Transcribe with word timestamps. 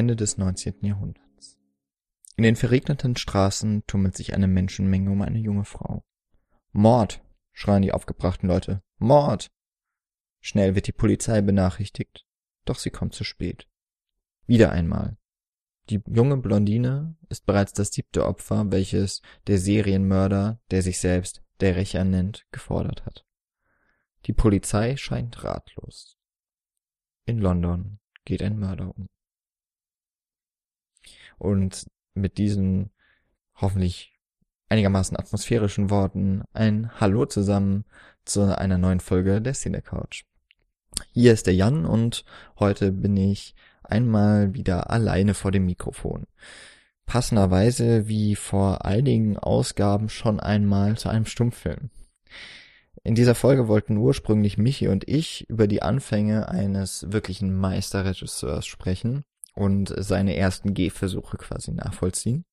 Ende 0.00 0.16
des 0.16 0.38
19. 0.38 0.76
Jahrhunderts. 0.80 1.58
In 2.36 2.44
den 2.44 2.56
verregneten 2.56 3.16
Straßen 3.16 3.86
tummelt 3.86 4.16
sich 4.16 4.32
eine 4.32 4.46
Menschenmenge 4.46 5.10
um 5.10 5.20
eine 5.20 5.38
junge 5.38 5.66
Frau. 5.66 6.06
Mord! 6.72 7.22
schreien 7.52 7.82
die 7.82 7.92
aufgebrachten 7.92 8.48
Leute. 8.48 8.82
Mord! 8.96 9.52
Schnell 10.40 10.74
wird 10.74 10.86
die 10.86 10.92
Polizei 10.92 11.42
benachrichtigt, 11.42 12.24
doch 12.64 12.78
sie 12.78 12.88
kommt 12.88 13.12
zu 13.14 13.24
spät. 13.24 13.68
Wieder 14.46 14.72
einmal. 14.72 15.18
Die 15.90 16.00
junge 16.06 16.38
Blondine 16.38 17.14
ist 17.28 17.44
bereits 17.44 17.74
das 17.74 17.92
siebte 17.92 18.24
Opfer, 18.24 18.72
welches 18.72 19.20
der 19.48 19.58
Serienmörder, 19.58 20.62
der 20.70 20.80
sich 20.80 20.98
selbst 20.98 21.42
der 21.60 21.76
Rächer 21.76 22.04
nennt, 22.04 22.46
gefordert 22.52 23.04
hat. 23.04 23.26
Die 24.24 24.32
Polizei 24.32 24.96
scheint 24.96 25.44
ratlos. 25.44 26.16
In 27.26 27.38
London 27.38 27.98
geht 28.24 28.42
ein 28.42 28.58
Mörder 28.58 28.96
um. 28.96 29.10
Und 31.40 31.86
mit 32.14 32.36
diesen 32.36 32.90
hoffentlich 33.54 34.12
einigermaßen 34.68 35.16
atmosphärischen 35.16 35.88
Worten 35.88 36.42
ein 36.52 36.90
Hallo 37.00 37.24
zusammen 37.24 37.86
zu 38.26 38.56
einer 38.56 38.76
neuen 38.76 39.00
Folge 39.00 39.40
der 39.40 39.54
Cine 39.54 39.80
Couch. 39.80 40.24
Hier 41.12 41.32
ist 41.32 41.46
der 41.46 41.54
Jan 41.54 41.86
und 41.86 42.26
heute 42.58 42.92
bin 42.92 43.16
ich 43.16 43.54
einmal 43.82 44.52
wieder 44.52 44.90
alleine 44.90 45.32
vor 45.32 45.50
dem 45.50 45.64
Mikrofon. 45.64 46.26
Passenderweise 47.06 48.06
wie 48.06 48.36
vor 48.36 48.84
einigen 48.84 49.38
Ausgaben 49.38 50.10
schon 50.10 50.40
einmal 50.40 50.98
zu 50.98 51.08
einem 51.08 51.24
Stummfilm. 51.24 51.88
In 53.02 53.14
dieser 53.14 53.34
Folge 53.34 53.66
wollten 53.66 53.96
ursprünglich 53.96 54.58
Michi 54.58 54.88
und 54.88 55.08
ich 55.08 55.48
über 55.48 55.66
die 55.66 55.80
Anfänge 55.80 56.50
eines 56.50 57.06
wirklichen 57.10 57.56
Meisterregisseurs 57.56 58.66
sprechen 58.66 59.24
und 59.60 59.92
seine 59.94 60.36
ersten 60.36 60.72
Gehversuche 60.72 61.36
quasi 61.36 61.72
nachvollziehen. 61.72 62.46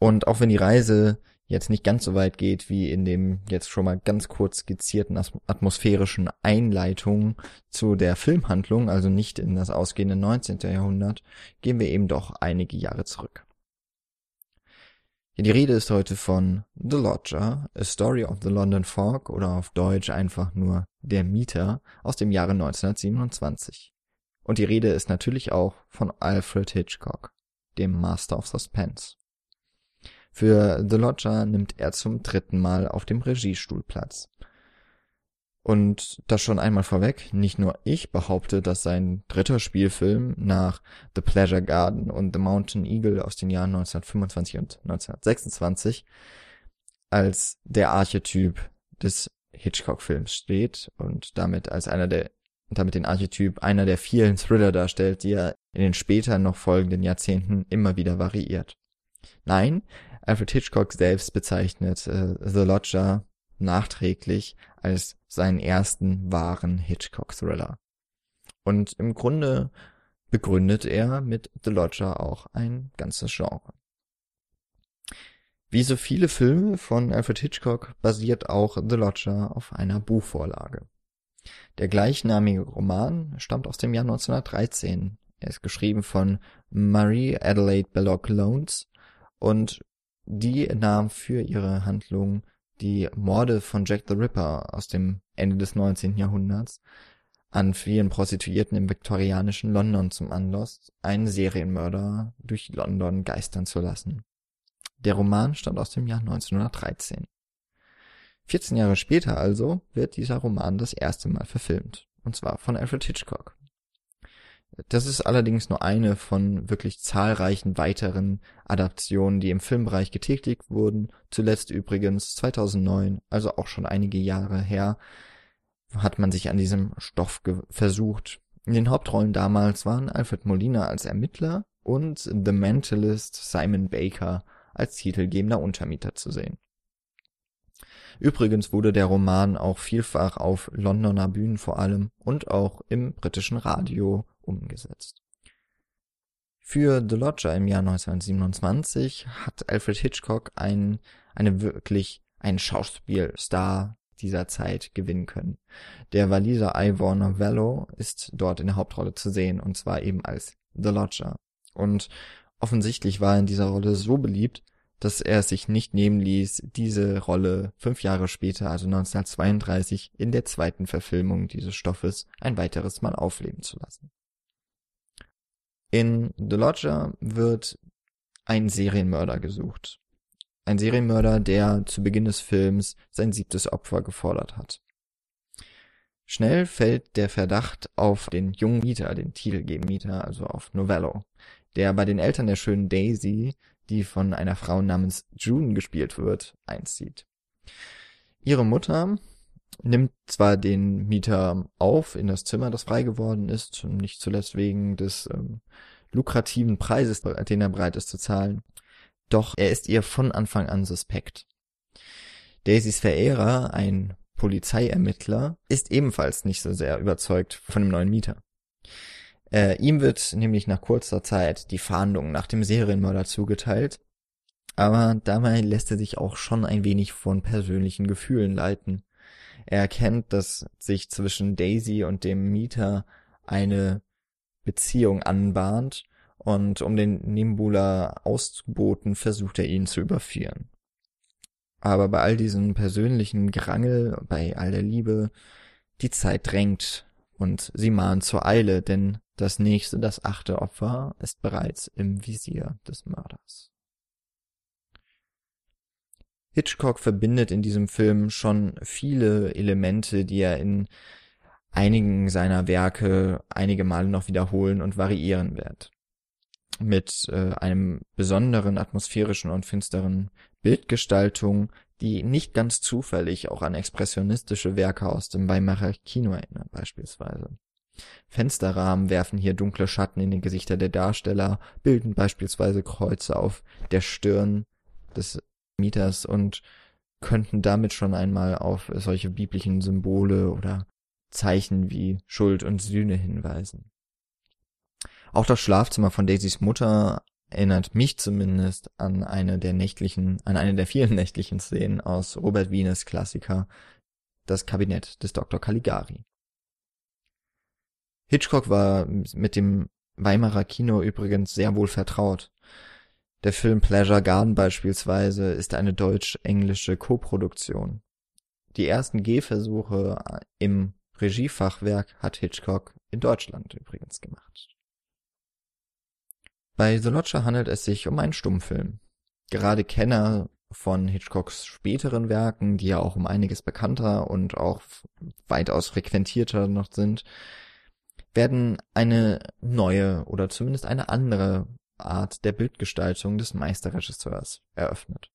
Und 0.00 0.26
auch 0.26 0.40
wenn 0.40 0.48
die 0.48 0.56
Reise 0.56 1.18
jetzt 1.46 1.70
nicht 1.70 1.84
ganz 1.84 2.04
so 2.04 2.16
weit 2.16 2.36
geht 2.36 2.68
wie 2.68 2.90
in 2.90 3.04
dem 3.04 3.40
jetzt 3.48 3.70
schon 3.70 3.84
mal 3.84 4.00
ganz 4.04 4.26
kurz 4.26 4.58
skizzierten 4.58 5.16
atmosphärischen 5.46 6.30
Einleitung 6.42 7.36
zu 7.70 7.94
der 7.94 8.16
Filmhandlung, 8.16 8.90
also 8.90 9.08
nicht 9.08 9.38
in 9.38 9.54
das 9.54 9.70
ausgehende 9.70 10.16
19. 10.16 10.58
Jahrhundert, 10.64 11.22
gehen 11.62 11.78
wir 11.78 11.88
eben 11.88 12.08
doch 12.08 12.32
einige 12.40 12.76
Jahre 12.76 13.04
zurück. 13.04 13.46
Die 15.36 15.52
Rede 15.52 15.74
ist 15.74 15.90
heute 15.90 16.16
von 16.16 16.64
The 16.74 16.96
Lodger, 16.96 17.70
A 17.72 17.84
Story 17.84 18.24
of 18.24 18.38
the 18.42 18.48
London 18.48 18.82
Fog 18.82 19.30
oder 19.30 19.56
auf 19.56 19.70
Deutsch 19.70 20.10
einfach 20.10 20.52
nur 20.56 20.86
Der 21.02 21.22
Mieter 21.22 21.80
aus 22.02 22.16
dem 22.16 22.32
Jahre 22.32 22.50
1927. 22.50 23.92
Und 24.48 24.56
die 24.56 24.64
Rede 24.64 24.88
ist 24.88 25.10
natürlich 25.10 25.52
auch 25.52 25.74
von 25.90 26.10
Alfred 26.20 26.70
Hitchcock, 26.70 27.34
dem 27.76 27.92
Master 27.92 28.38
of 28.38 28.46
Suspense. 28.46 29.16
Für 30.32 30.82
The 30.88 30.96
Lodger 30.96 31.44
nimmt 31.44 31.78
er 31.78 31.92
zum 31.92 32.22
dritten 32.22 32.58
Mal 32.58 32.88
auf 32.88 33.04
dem 33.04 33.20
Regiestuhl 33.20 33.82
Platz. 33.82 34.30
Und 35.60 36.22
das 36.28 36.40
schon 36.40 36.58
einmal 36.58 36.82
vorweg, 36.82 37.34
nicht 37.34 37.58
nur 37.58 37.78
ich 37.84 38.10
behaupte, 38.10 38.62
dass 38.62 38.82
sein 38.82 39.22
dritter 39.28 39.58
Spielfilm 39.58 40.32
nach 40.38 40.80
The 41.14 41.20
Pleasure 41.20 41.60
Garden 41.60 42.10
und 42.10 42.34
The 42.34 42.40
Mountain 42.40 42.86
Eagle 42.86 43.20
aus 43.20 43.36
den 43.36 43.50
Jahren 43.50 43.74
1925 43.74 44.56
und 44.56 44.78
1926 44.84 46.06
als 47.10 47.58
der 47.64 47.90
Archetyp 47.90 48.70
des 49.02 49.30
Hitchcock-Films 49.52 50.32
steht 50.32 50.90
und 50.96 51.36
damit 51.36 51.70
als 51.70 51.86
einer 51.86 52.08
der 52.08 52.30
damit 52.70 52.94
den 52.94 53.06
Archetyp 53.06 53.60
einer 53.60 53.86
der 53.86 53.98
vielen 53.98 54.36
Thriller 54.36 54.72
darstellt, 54.72 55.22
die 55.22 55.32
er 55.32 55.54
in 55.72 55.82
den 55.82 55.94
später 55.94 56.38
noch 56.38 56.56
folgenden 56.56 57.02
Jahrzehnten 57.02 57.64
immer 57.70 57.96
wieder 57.96 58.18
variiert. 58.18 58.76
Nein, 59.44 59.82
Alfred 60.22 60.50
Hitchcock 60.50 60.92
selbst 60.92 61.32
bezeichnet 61.32 62.06
äh, 62.06 62.34
The 62.40 62.64
Lodger 62.64 63.24
nachträglich 63.58 64.56
als 64.76 65.16
seinen 65.26 65.60
ersten 65.60 66.30
wahren 66.30 66.78
Hitchcock-Thriller. 66.78 67.78
Und 68.64 68.92
im 68.98 69.14
Grunde 69.14 69.70
begründet 70.30 70.84
er 70.84 71.20
mit 71.20 71.50
The 71.64 71.70
Lodger 71.70 72.20
auch 72.20 72.46
ein 72.52 72.90
ganzes 72.96 73.34
Genre. 73.34 73.72
Wie 75.70 75.82
so 75.82 75.96
viele 75.96 76.28
Filme 76.28 76.78
von 76.78 77.12
Alfred 77.12 77.38
Hitchcock 77.38 77.94
basiert 78.00 78.48
auch 78.48 78.76
The 78.76 78.96
Lodger 78.96 79.54
auf 79.56 79.72
einer 79.72 80.00
Buchvorlage. 80.00 80.86
Der 81.78 81.88
gleichnamige 81.88 82.62
Roman 82.62 83.34
stammt 83.38 83.66
aus 83.66 83.76
dem 83.76 83.94
Jahr 83.94 84.04
1913. 84.04 85.18
Er 85.40 85.48
ist 85.48 85.62
geschrieben 85.62 86.02
von 86.02 86.38
Marie 86.70 87.36
Adelaide 87.40 87.88
Belloc 87.92 88.28
Lowndes 88.28 88.88
und 89.38 89.80
die 90.24 90.66
nahm 90.66 91.10
für 91.10 91.40
ihre 91.40 91.84
Handlung 91.84 92.42
die 92.80 93.08
Morde 93.14 93.60
von 93.60 93.84
Jack 93.84 94.04
the 94.08 94.14
Ripper 94.14 94.74
aus 94.74 94.88
dem 94.88 95.20
Ende 95.36 95.56
des 95.56 95.74
19. 95.74 96.16
Jahrhunderts 96.16 96.80
an 97.50 97.72
vielen 97.74 98.10
Prostituierten 98.10 98.76
im 98.76 98.90
viktorianischen 98.90 99.72
London 99.72 100.10
zum 100.10 100.32
Anlass, 100.32 100.92
einen 101.00 101.26
Serienmörder 101.26 102.34
durch 102.38 102.68
London 102.68 103.24
geistern 103.24 103.64
zu 103.64 103.80
lassen. 103.80 104.22
Der 104.98 105.14
Roman 105.14 105.54
stammt 105.54 105.78
aus 105.78 105.90
dem 105.90 106.06
Jahr 106.06 106.20
1913. 106.20 107.26
14 108.48 108.76
Jahre 108.76 108.96
später 108.96 109.36
also 109.36 109.82
wird 109.92 110.16
dieser 110.16 110.38
Roman 110.38 110.78
das 110.78 110.92
erste 110.92 111.28
Mal 111.28 111.44
verfilmt, 111.44 112.08
und 112.24 112.34
zwar 112.34 112.58
von 112.58 112.76
Alfred 112.76 113.04
Hitchcock. 113.04 113.56
Das 114.88 115.06
ist 115.06 115.22
allerdings 115.22 115.70
nur 115.70 115.82
eine 115.82 116.14
von 116.14 116.70
wirklich 116.70 117.00
zahlreichen 117.00 117.76
weiteren 117.76 118.40
Adaptionen, 118.64 119.40
die 119.40 119.50
im 119.50 119.60
Filmbereich 119.60 120.12
getätigt 120.12 120.70
wurden. 120.70 121.08
Zuletzt 121.30 121.70
übrigens 121.70 122.36
2009, 122.36 123.20
also 123.28 123.56
auch 123.56 123.66
schon 123.66 123.86
einige 123.86 124.18
Jahre 124.18 124.62
her, 124.62 124.96
hat 125.94 126.18
man 126.18 126.30
sich 126.30 126.48
an 126.48 126.56
diesem 126.56 126.92
Stoff 126.96 127.42
versucht. 127.70 128.40
In 128.66 128.74
den 128.74 128.88
Hauptrollen 128.88 129.32
damals 129.32 129.84
waren 129.84 130.08
Alfred 130.08 130.44
Molina 130.44 130.86
als 130.86 131.06
Ermittler 131.06 131.64
und 131.82 132.18
The 132.18 132.52
Mentalist 132.52 133.34
Simon 133.34 133.88
Baker 133.88 134.44
als 134.74 134.96
titelgebender 134.96 135.58
Untermieter 135.58 136.14
zu 136.14 136.30
sehen. 136.30 136.58
Übrigens 138.18 138.72
wurde 138.72 138.92
der 138.92 139.06
Roman 139.06 139.56
auch 139.56 139.78
vielfach 139.78 140.36
auf 140.36 140.70
Londoner 140.74 141.28
Bühnen 141.28 141.58
vor 141.58 141.78
allem 141.78 142.10
und 142.18 142.48
auch 142.48 142.80
im 142.88 143.14
britischen 143.14 143.56
Radio 143.56 144.24
umgesetzt. 144.40 145.22
Für 146.58 147.04
The 147.08 147.16
Lodger 147.16 147.54
im 147.54 147.66
Jahr 147.66 147.80
1927 147.80 149.26
hat 149.26 149.70
Alfred 149.70 149.96
Hitchcock 149.96 150.52
ein, 150.54 150.98
eine 151.34 151.62
wirklich 151.62 152.22
einen 152.38 152.58
Schauspielstar 152.58 153.96
dieser 154.20 154.48
Zeit 154.48 154.94
gewinnen 154.94 155.26
können. 155.26 155.58
Der 156.12 156.28
Waliser 156.28 156.72
Ivor 156.76 157.14
Novello 157.14 157.88
ist 157.96 158.30
dort 158.34 158.60
in 158.60 158.66
der 158.66 158.76
Hauptrolle 158.76 159.14
zu 159.14 159.30
sehen 159.30 159.60
und 159.60 159.76
zwar 159.76 160.02
eben 160.02 160.24
als 160.24 160.56
The 160.74 160.90
Lodger. 160.90 161.36
Und 161.72 162.08
offensichtlich 162.58 163.20
war 163.20 163.34
er 163.34 163.40
in 163.40 163.46
dieser 163.46 163.66
Rolle 163.66 163.94
so 163.94 164.18
beliebt, 164.18 164.62
dass 165.00 165.20
er 165.20 165.42
sich 165.42 165.68
nicht 165.68 165.94
nehmen 165.94 166.20
ließ, 166.20 166.62
diese 166.74 167.18
Rolle 167.20 167.72
fünf 167.76 168.02
Jahre 168.02 168.28
später, 168.28 168.70
also 168.70 168.86
1932, 168.86 170.12
in 170.18 170.32
der 170.32 170.44
zweiten 170.44 170.86
Verfilmung 170.86 171.48
dieses 171.48 171.74
Stoffes 171.74 172.26
ein 172.40 172.56
weiteres 172.56 173.02
Mal 173.02 173.14
aufleben 173.14 173.62
zu 173.62 173.78
lassen. 173.78 174.10
In 175.90 176.34
The 176.36 176.56
Lodger 176.56 177.14
wird 177.20 177.78
ein 178.44 178.68
Serienmörder 178.68 179.38
gesucht. 179.38 180.00
Ein 180.64 180.78
Serienmörder, 180.78 181.40
der 181.40 181.86
zu 181.86 182.02
Beginn 182.02 182.26
des 182.26 182.40
Films 182.40 182.96
sein 183.10 183.32
siebtes 183.32 183.72
Opfer 183.72 184.02
gefordert 184.02 184.56
hat. 184.56 184.80
Schnell 186.26 186.66
fällt 186.66 187.16
der 187.16 187.30
Verdacht 187.30 187.88
auf 187.96 188.28
den 188.28 188.52
jungen 188.52 188.80
Mieter, 188.80 189.14
den 189.14 189.32
titelgebenden 189.32 189.88
Mieter, 189.88 190.26
also 190.26 190.44
auf 190.44 190.74
Novello, 190.74 191.24
der 191.74 191.94
bei 191.94 192.04
den 192.04 192.18
Eltern 192.18 192.46
der 192.46 192.56
schönen 192.56 192.90
Daisy, 192.90 193.54
die 193.88 194.04
von 194.04 194.34
einer 194.34 194.56
Frau 194.56 194.82
namens 194.82 195.26
June 195.36 195.74
gespielt 195.74 196.18
wird, 196.18 196.54
einzieht. 196.66 197.26
Ihre 198.42 198.64
Mutter 198.64 199.16
nimmt 199.82 200.12
zwar 200.26 200.56
den 200.56 201.06
Mieter 201.06 201.68
auf 201.78 202.14
in 202.14 202.26
das 202.26 202.44
Zimmer, 202.44 202.70
das 202.70 202.84
frei 202.84 203.02
geworden 203.02 203.48
ist, 203.48 203.84
nicht 203.84 204.20
zuletzt 204.20 204.56
wegen 204.56 204.96
des 204.96 205.28
ähm, 205.32 205.60
lukrativen 206.12 206.78
Preises, 206.78 207.22
den 207.22 207.60
er 207.60 207.68
bereit 207.68 207.96
ist 207.96 208.08
zu 208.08 208.18
zahlen, 208.18 208.62
doch 209.28 209.54
er 209.56 209.70
ist 209.70 209.88
ihr 209.88 210.02
von 210.02 210.32
Anfang 210.32 210.68
an 210.68 210.84
suspekt. 210.84 211.46
Daisys 212.64 213.00
Verehrer, 213.00 213.74
ein 213.74 214.16
Polizeiermittler, 214.36 215.56
ist 215.68 215.90
ebenfalls 215.90 216.44
nicht 216.44 216.62
so 216.62 216.72
sehr 216.72 216.98
überzeugt 216.98 217.54
von 217.54 217.82
dem 217.82 217.90
neuen 217.90 218.10
Mieter. 218.10 218.42
Äh, 219.52 219.76
ihm 219.78 220.00
wird 220.00 220.34
nämlich 220.36 220.66
nach 220.66 220.80
kurzer 220.80 221.22
Zeit 221.22 221.70
die 221.70 221.78
Fahndung 221.78 222.32
nach 222.32 222.46
dem 222.46 222.64
Serienmörder 222.64 223.24
zugeteilt, 223.24 224.00
aber 224.76 225.20
dabei 225.24 225.60
lässt 225.60 225.90
er 225.90 225.98
sich 225.98 226.18
auch 226.18 226.36
schon 226.36 226.64
ein 226.64 226.84
wenig 226.84 227.12
von 227.12 227.42
persönlichen 227.42 228.06
Gefühlen 228.06 228.54
leiten. 228.54 229.02
Er 229.66 229.80
erkennt, 229.80 230.32
dass 230.32 230.66
sich 230.78 231.10
zwischen 231.10 231.56
Daisy 231.56 232.04
und 232.04 232.24
dem 232.24 232.50
Mieter 232.50 233.04
eine 233.44 234.02
Beziehung 234.64 235.22
anbahnt 235.22 236.04
und 236.36 236.82
um 236.82 236.96
den 236.96 237.20
Nimbula 237.22 238.20
auszuboten, 238.24 239.14
versucht 239.14 239.58
er 239.58 239.66
ihn 239.66 239.86
zu 239.86 240.00
überführen. 240.00 240.68
Aber 241.80 242.08
bei 242.08 242.20
all 242.20 242.36
diesem 242.36 242.74
persönlichen 242.74 243.50
Gerangel, 243.50 244.18
bei 244.28 244.56
all 244.56 244.70
der 244.70 244.82
Liebe, 244.82 245.30
die 246.00 246.10
Zeit 246.10 246.50
drängt 246.50 247.06
und 247.38 247.70
sie 247.74 247.90
mahnt 247.90 248.24
zur 248.24 248.46
Eile, 248.46 248.82
denn 248.82 249.18
das 249.40 249.58
nächste, 249.58 249.98
das 249.98 250.24
achte 250.24 250.60
Opfer 250.60 251.14
ist 251.20 251.40
bereits 251.40 251.88
im 251.88 252.26
Visier 252.26 252.78
des 252.86 253.06
Mörders. 253.06 253.70
Hitchcock 256.52 256.98
verbindet 256.98 257.50
in 257.50 257.62
diesem 257.62 257.88
Film 257.88 258.30
schon 258.30 258.74
viele 258.82 259.54
Elemente, 259.54 260.24
die 260.24 260.40
er 260.40 260.58
in 260.58 260.88
einigen 261.70 262.28
seiner 262.28 262.66
Werke 262.66 263.44
einige 263.48 263.84
Male 263.84 264.08
noch 264.08 264.26
wiederholen 264.26 264.82
und 264.82 264.96
variieren 264.96 265.56
wird. 265.56 265.90
Mit 266.80 267.26
äh, 267.28 267.52
einem 267.54 268.00
besonderen 268.16 268.78
atmosphärischen 268.78 269.50
und 269.50 269.66
finsteren 269.66 270.30
Bildgestaltung, 270.62 271.70
die 272.00 272.22
nicht 272.22 272.54
ganz 272.54 272.80
zufällig 272.80 273.50
auch 273.50 273.62
an 273.62 273.74
expressionistische 273.74 274.76
Werke 274.76 275.08
aus 275.08 275.28
dem 275.28 275.48
Weimarer 275.48 275.92
Kino 276.04 276.32
erinnert 276.32 276.70
beispielsweise. 276.70 277.50
Fensterrahmen 278.28 279.10
werfen 279.10 279.38
hier 279.38 279.54
dunkle 279.54 279.88
Schatten 279.88 280.20
in 280.20 280.30
die 280.30 280.40
Gesichter 280.40 280.76
der 280.76 280.88
Darsteller, 280.88 281.58
bilden 281.82 282.14
beispielsweise 282.14 282.82
Kreuze 282.82 283.36
auf 283.36 283.62
der 283.90 284.00
Stirn 284.00 284.64
des 285.16 285.42
Mieters 285.78 286.26
und 286.26 286.62
könnten 287.20 287.62
damit 287.62 287.92
schon 287.92 288.14
einmal 288.14 288.56
auf 288.56 288.90
solche 288.94 289.30
biblischen 289.30 289.80
Symbole 289.80 290.50
oder 290.50 290.86
Zeichen 291.30 291.90
wie 291.90 292.18
Schuld 292.26 292.62
und 292.62 292.80
Sühne 292.80 293.16
hinweisen. 293.16 293.90
Auch 295.32 295.46
das 295.46 295.60
Schlafzimmer 295.60 296.10
von 296.10 296.26
Daisys 296.26 296.60
Mutter 296.60 297.22
erinnert 297.50 297.94
mich 297.94 298.18
zumindest 298.18 298.90
an 298.98 299.24
eine 299.24 299.58
der 299.58 299.72
nächtlichen, 299.72 300.38
an 300.44 300.56
eine 300.56 300.74
der 300.74 300.86
vielen 300.86 301.14
nächtlichen 301.14 301.60
Szenen 301.60 302.00
aus 302.00 302.36
Robert 302.36 302.70
Wienes 302.70 303.04
Klassiker 303.04 303.68
Das 304.46 304.66
Kabinett 304.66 305.22
des 305.22 305.32
Dr. 305.32 305.60
Caligari. 305.60 306.24
Hitchcock 308.28 308.68
war 308.68 309.06
mit 309.06 309.56
dem 309.56 309.88
Weimarer 310.16 310.64
Kino 310.64 311.02
übrigens 311.02 311.54
sehr 311.54 311.74
wohl 311.74 311.88
vertraut. 311.88 312.50
Der 313.44 313.52
Film 313.52 313.80
Pleasure 313.80 314.22
Garden 314.22 314.54
beispielsweise 314.54 315.52
ist 315.52 315.74
eine 315.74 315.94
deutsch-englische 315.94 316.96
Koproduktion. 316.96 318.02
Die 318.76 318.86
ersten 318.86 319.22
Gehversuche 319.22 320.22
im 320.58 320.94
Regiefachwerk 321.18 322.14
hat 322.18 322.36
Hitchcock 322.36 322.94
in 323.10 323.20
Deutschland 323.20 323.74
übrigens 323.74 324.20
gemacht. 324.20 324.68
Bei 326.76 326.98
The 326.98 327.08
Lodger 327.08 327.44
handelt 327.44 327.68
es 327.68 327.84
sich 327.84 328.06
um 328.06 328.18
einen 328.18 328.32
Stummfilm. 328.32 329.00
Gerade 329.50 329.84
Kenner 329.84 330.50
von 330.70 331.08
Hitchcocks 331.08 331.64
späteren 331.64 332.28
Werken, 332.28 332.76
die 332.76 332.88
ja 332.88 332.98
auch 332.98 333.16
um 333.16 333.26
einiges 333.26 333.62
bekannter 333.62 334.30
und 334.30 334.56
auch 334.56 334.82
weitaus 335.48 335.88
frequentierter 335.88 336.68
noch 336.68 336.92
sind, 336.92 337.24
werden 338.34 338.78
eine 338.94 339.40
neue 339.60 340.24
oder 340.26 340.48
zumindest 340.48 340.86
eine 340.86 341.08
andere 341.08 341.66
Art 341.96 342.44
der 342.44 342.52
Bildgestaltung 342.52 343.38
des 343.38 343.54
Meisterregisseurs 343.54 344.62
eröffnet. 344.74 345.30